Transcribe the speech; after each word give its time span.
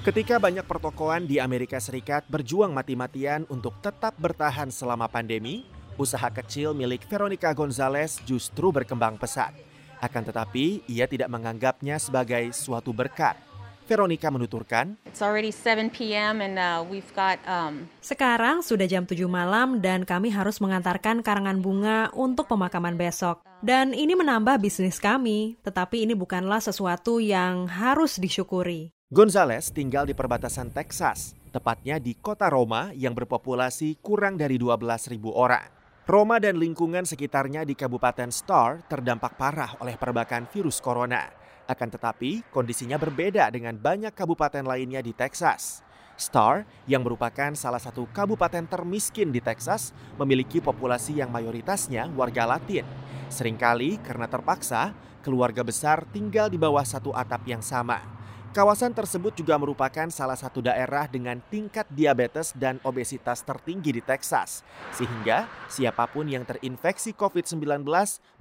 Ketika 0.00 0.40
banyak 0.40 0.64
pertokoan 0.64 1.28
di 1.28 1.36
Amerika 1.36 1.76
Serikat 1.76 2.24
berjuang 2.24 2.72
mati-matian 2.72 3.44
untuk 3.52 3.76
tetap 3.84 4.16
bertahan 4.16 4.72
selama 4.72 5.04
pandemi, 5.12 5.68
usaha 6.00 6.24
kecil 6.32 6.72
milik 6.72 7.04
Veronica 7.04 7.52
Gonzalez 7.52 8.16
justru 8.24 8.72
berkembang 8.72 9.20
pesat. 9.20 9.52
Akan 10.00 10.24
tetapi, 10.24 10.80
ia 10.88 11.04
tidak 11.04 11.28
menganggapnya 11.28 12.00
sebagai 12.00 12.48
suatu 12.56 12.96
berkat. 12.96 13.36
Veronica 13.84 14.32
menuturkan, 14.32 14.96
It's 15.04 15.20
already 15.20 15.52
7 15.52 15.92
p.m. 15.92 16.40
and 16.40 16.56
uh, 16.56 16.80
we've 16.80 17.12
got 17.12 17.36
um, 17.44 17.84
Sekarang 18.00 18.64
sudah 18.64 18.88
jam 18.88 19.04
7 19.04 19.20
malam 19.28 19.84
dan 19.84 20.08
kami 20.08 20.32
harus 20.32 20.64
mengantarkan 20.64 21.20
karangan 21.20 21.60
bunga 21.60 22.08
untuk 22.16 22.48
pemakaman 22.48 22.96
besok. 22.96 23.44
Dan 23.60 23.92
ini 23.92 24.16
menambah 24.16 24.64
bisnis 24.64 24.96
kami, 24.96 25.60
tetapi 25.60 26.08
ini 26.08 26.16
bukanlah 26.16 26.64
sesuatu 26.64 27.20
yang 27.20 27.68
harus 27.68 28.16
disyukuri. 28.16 28.96
Gonzales 29.10 29.74
tinggal 29.74 30.06
di 30.06 30.14
perbatasan 30.14 30.70
Texas, 30.70 31.34
tepatnya 31.50 31.98
di 31.98 32.14
kota 32.14 32.46
Roma 32.46 32.94
yang 32.94 33.10
berpopulasi 33.10 33.98
kurang 33.98 34.38
dari 34.38 34.54
12.000 34.54 35.18
orang. 35.34 35.66
Roma 36.06 36.38
dan 36.38 36.54
lingkungan 36.54 37.02
sekitarnya 37.02 37.66
di 37.66 37.74
Kabupaten 37.74 38.30
Starr 38.30 38.86
terdampak 38.86 39.34
parah 39.34 39.74
oleh 39.82 39.98
perbakan 39.98 40.46
virus 40.46 40.78
corona. 40.78 41.26
Akan 41.66 41.90
tetapi, 41.90 42.54
kondisinya 42.54 43.02
berbeda 43.02 43.50
dengan 43.50 43.74
banyak 43.74 44.14
kabupaten 44.14 44.62
lainnya 44.62 45.02
di 45.02 45.10
Texas. 45.10 45.82
Starr, 46.14 46.62
yang 46.86 47.02
merupakan 47.02 47.50
salah 47.58 47.82
satu 47.82 48.06
kabupaten 48.14 48.62
termiskin 48.70 49.34
di 49.34 49.42
Texas, 49.42 49.90
memiliki 50.22 50.62
populasi 50.62 51.18
yang 51.18 51.34
mayoritasnya 51.34 52.06
warga 52.14 52.46
Latin. 52.46 52.86
Seringkali 53.26 54.06
karena 54.06 54.30
terpaksa, 54.30 54.94
keluarga 55.26 55.66
besar 55.66 56.06
tinggal 56.14 56.46
di 56.46 56.62
bawah 56.62 56.86
satu 56.86 57.10
atap 57.10 57.42
yang 57.50 57.58
sama. 57.58 58.19
Kawasan 58.50 58.90
tersebut 58.90 59.30
juga 59.38 59.54
merupakan 59.62 60.10
salah 60.10 60.34
satu 60.34 60.58
daerah 60.58 61.06
dengan 61.06 61.38
tingkat 61.54 61.86
diabetes 61.86 62.50
dan 62.50 62.82
obesitas 62.82 63.46
tertinggi 63.46 63.94
di 63.94 64.02
Texas, 64.02 64.66
sehingga 64.90 65.46
siapa 65.70 66.10
pun 66.10 66.26
yang 66.26 66.42
terinfeksi 66.42 67.14
COVID-19 67.14 67.86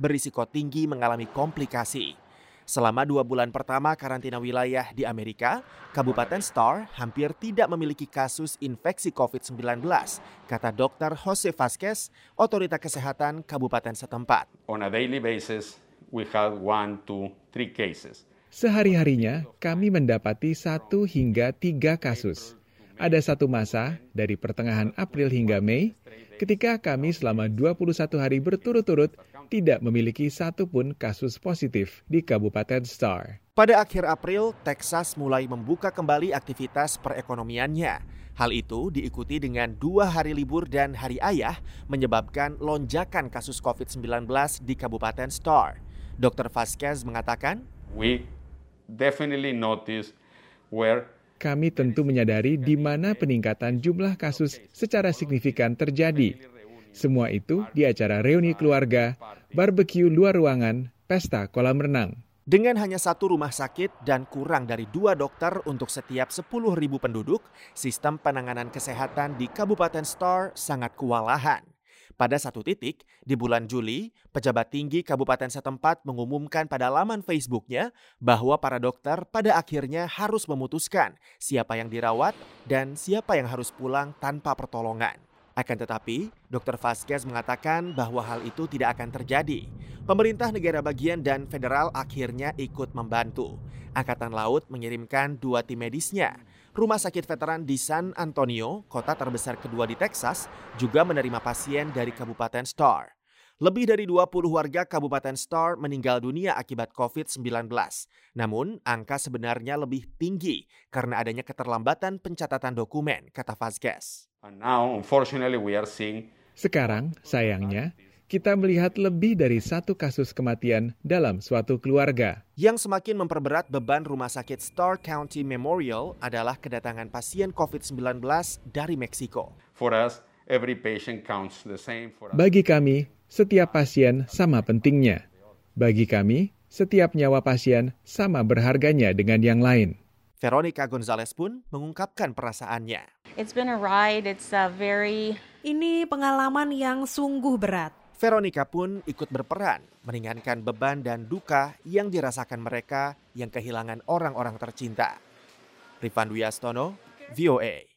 berisiko 0.02 0.50
tinggi 0.50 0.90
mengalami 0.90 1.30
komplikasi. 1.30 2.18
Selama 2.66 3.06
dua 3.06 3.22
bulan 3.22 3.54
pertama 3.54 3.94
karantina 3.94 4.42
wilayah 4.42 4.90
di 4.98 5.06
Amerika, 5.06 5.62
Kabupaten 5.94 6.42
Starr 6.42 6.90
hampir 6.98 7.30
tidak 7.38 7.70
memiliki 7.70 8.10
kasus 8.10 8.58
infeksi 8.58 9.14
COVID-19, 9.14 9.86
kata 10.50 10.74
Dr. 10.74 11.14
Jose 11.22 11.54
Vasquez, 11.54 12.10
otorita 12.34 12.82
kesehatan 12.82 13.46
kabupaten 13.46 13.94
setempat. 13.94 14.50
On 14.66 14.82
a 14.82 14.90
daily 14.90 15.22
basis, 15.22 15.78
we 16.10 16.26
have 16.34 16.58
one, 16.58 16.98
two, 17.06 17.30
three 17.54 17.70
cases. 17.70 18.26
Sehari-harinya 18.50 19.46
kami 19.62 19.94
mendapati 19.94 20.58
satu 20.58 21.06
hingga 21.06 21.54
tiga 21.54 22.02
kasus. 22.02 22.58
Ada 22.98 23.22
satu 23.22 23.46
masa 23.46 24.02
dari 24.18 24.34
pertengahan 24.34 24.90
April 24.98 25.30
hingga 25.30 25.62
Mei 25.62 25.94
ketika 26.42 26.82
kami 26.82 27.14
selama 27.14 27.46
21 27.46 27.94
hari 28.18 28.42
berturut-turut 28.42 29.14
tidak 29.54 29.86
memiliki 29.86 30.34
satupun 30.34 30.98
kasus 30.98 31.38
positif 31.38 32.02
di 32.10 32.26
Kabupaten 32.26 32.82
Starr. 32.90 33.38
Pada 33.54 33.86
akhir 33.86 34.10
April, 34.10 34.58
Texas 34.66 35.14
mulai 35.14 35.46
membuka 35.46 35.94
kembali 35.94 36.34
aktivitas 36.34 36.98
perekonomiannya. 37.06 38.02
Hal 38.34 38.50
itu 38.50 38.90
diikuti 38.90 39.38
dengan 39.38 39.78
dua 39.78 40.10
hari 40.10 40.34
libur 40.34 40.66
dan 40.66 40.98
hari 40.98 41.22
ayah 41.22 41.62
menyebabkan 41.86 42.58
lonjakan 42.58 43.30
kasus 43.30 43.62
COVID-19 43.62 44.26
di 44.66 44.74
Kabupaten 44.74 45.30
Starr. 45.30 45.78
Dr. 46.18 46.50
Vasquez 46.50 47.06
mengatakan, 47.06 47.62
We 47.94 48.39
Kami 51.40 51.72
tentu 51.72 52.04
menyadari 52.04 52.60
di 52.60 52.76
mana 52.76 53.16
peningkatan 53.16 53.80
jumlah 53.80 54.20
kasus 54.20 54.60
secara 54.76 55.16
signifikan 55.16 55.78
terjadi. 55.78 56.36
Semua 56.92 57.30
itu 57.30 57.64
di 57.72 57.86
acara 57.86 58.20
reuni 58.20 58.58
keluarga, 58.58 59.16
barbeque 59.54 60.04
luar 60.04 60.36
ruangan, 60.36 60.90
pesta 61.08 61.48
kolam 61.48 61.80
renang. 61.80 62.18
Dengan 62.50 62.82
hanya 62.82 62.98
satu 62.98 63.30
rumah 63.30 63.54
sakit 63.54 64.02
dan 64.02 64.26
kurang 64.26 64.66
dari 64.66 64.90
dua 64.90 65.14
dokter 65.14 65.62
untuk 65.70 65.86
setiap 65.86 66.34
10.000 66.34 66.50
penduduk, 66.98 67.46
sistem 67.78 68.18
penanganan 68.18 68.74
kesehatan 68.74 69.38
di 69.38 69.46
Kabupaten 69.46 70.02
Starr 70.02 70.50
sangat 70.58 70.98
kewalahan. 70.98 71.62
Pada 72.20 72.36
satu 72.36 72.60
titik, 72.60 73.08
di 73.24 73.40
bulan 73.40 73.64
Juli, 73.64 74.12
pejabat 74.36 74.76
tinggi 74.76 75.08
kabupaten 75.08 75.48
setempat 75.48 76.04
mengumumkan 76.04 76.68
pada 76.68 76.92
laman 76.92 77.24
Facebooknya 77.24 77.96
bahwa 78.20 78.60
para 78.60 78.76
dokter 78.76 79.24
pada 79.32 79.56
akhirnya 79.56 80.04
harus 80.04 80.44
memutuskan 80.44 81.16
siapa 81.40 81.80
yang 81.80 81.88
dirawat 81.88 82.36
dan 82.68 83.00
siapa 83.00 83.40
yang 83.40 83.48
harus 83.48 83.72
pulang 83.72 84.12
tanpa 84.20 84.52
pertolongan. 84.52 85.16
Akan 85.56 85.80
tetapi, 85.80 86.28
Dr. 86.52 86.76
Vasquez 86.76 87.24
mengatakan 87.24 87.96
bahwa 87.96 88.20
hal 88.20 88.44
itu 88.44 88.68
tidak 88.68 89.00
akan 89.00 89.16
terjadi. 89.16 89.72
Pemerintah 90.04 90.52
negara 90.52 90.84
bagian 90.84 91.24
dan 91.24 91.48
federal 91.48 91.88
akhirnya 91.96 92.52
ikut 92.60 92.92
membantu. 93.00 93.56
Angkatan 93.96 94.36
Laut 94.36 94.68
mengirimkan 94.68 95.40
dua 95.40 95.64
tim 95.64 95.80
medisnya. 95.80 96.36
Rumah 96.80 96.96
sakit 96.96 97.28
veteran 97.28 97.68
di 97.68 97.76
San 97.76 98.16
Antonio, 98.16 98.88
kota 98.88 99.12
terbesar 99.12 99.60
kedua 99.60 99.84
di 99.84 100.00
Texas, 100.00 100.48
juga 100.80 101.04
menerima 101.04 101.44
pasien 101.44 101.92
dari 101.92 102.16
Kabupaten 102.16 102.64
Starr. 102.64 103.12
Lebih 103.60 103.92
dari 103.92 104.08
20 104.08 104.48
warga 104.48 104.88
Kabupaten 104.88 105.36
Starr 105.36 105.76
meninggal 105.76 106.24
dunia 106.24 106.56
akibat 106.56 106.96
COVID-19. 106.96 107.68
Namun, 108.40 108.80
angka 108.88 109.20
sebenarnya 109.20 109.76
lebih 109.76 110.08
tinggi 110.16 110.64
karena 110.88 111.20
adanya 111.20 111.44
keterlambatan 111.44 112.24
pencatatan 112.24 112.80
dokumen, 112.80 113.28
kata 113.36 113.60
Vasquez. 113.60 114.32
and 114.48 114.56
now 114.56 114.88
unfortunately 114.96 115.60
we 115.60 115.76
are 115.76 115.84
seeing 115.84 116.32
Sekarang, 116.56 117.12
sayangnya, 117.28 117.92
kita 118.30 118.54
melihat 118.54 118.94
lebih 119.02 119.34
dari 119.34 119.58
satu 119.58 119.98
kasus 119.98 120.30
kematian 120.38 120.94
dalam 121.02 121.42
suatu 121.42 121.82
keluarga. 121.82 122.46
Yang 122.54 122.86
semakin 122.86 123.26
memperberat 123.26 123.74
beban 123.74 124.06
Rumah 124.06 124.30
Sakit 124.30 124.62
Starr 124.62 125.02
County 125.02 125.42
Memorial 125.42 126.14
adalah 126.22 126.54
kedatangan 126.62 127.10
pasien 127.10 127.50
COVID-19 127.50 128.22
dari 128.70 128.94
Meksiko. 128.94 129.58
for 129.74 129.98
us 129.98 130.22
every 130.46 130.78
patient 130.78 131.26
counts 131.26 131.66
the 131.66 131.80
same 131.80 132.14
for 132.14 132.30
us. 132.30 132.38
Bagi 132.38 132.62
kami, 132.62 133.10
setiap 133.26 133.74
pasien 133.74 134.30
sama 134.30 134.62
pentingnya. 134.62 135.26
Bagi 135.74 136.06
kami, 136.06 136.54
setiap 136.70 137.18
nyawa 137.18 137.42
pasien 137.42 137.98
sama 138.06 138.46
berharganya 138.46 139.10
dengan 139.10 139.42
yang 139.42 139.58
lain. 139.58 139.98
Veronica 140.38 140.86
Gonzalez 140.86 141.34
pun 141.34 141.66
mengungkapkan 141.74 142.38
perasaannya. 142.38 143.20
it's 143.40 143.56
been 143.56 143.72
a 143.72 143.80
ride. 143.80 144.28
It's 144.28 144.52
uh, 144.52 144.70
very 144.70 145.40
Ini 145.60 146.08
pengalaman 146.08 146.72
yang 146.72 147.04
sungguh 147.04 147.60
berat. 147.60 147.92
Veronica 148.20 148.68
pun 148.68 149.00
ikut 149.08 149.32
berperan 149.32 149.80
meringankan 150.04 150.60
beban 150.60 151.00
dan 151.00 151.32
duka 151.32 151.80
yang 151.88 152.12
dirasakan 152.12 152.60
mereka 152.60 153.16
yang 153.32 153.48
kehilangan 153.48 154.04
orang-orang 154.12 154.60
tercinta. 154.60 155.16
Rifan 156.04 156.28
Dwi 156.28 156.44
Astono, 156.44 157.00
VOA. 157.32 157.89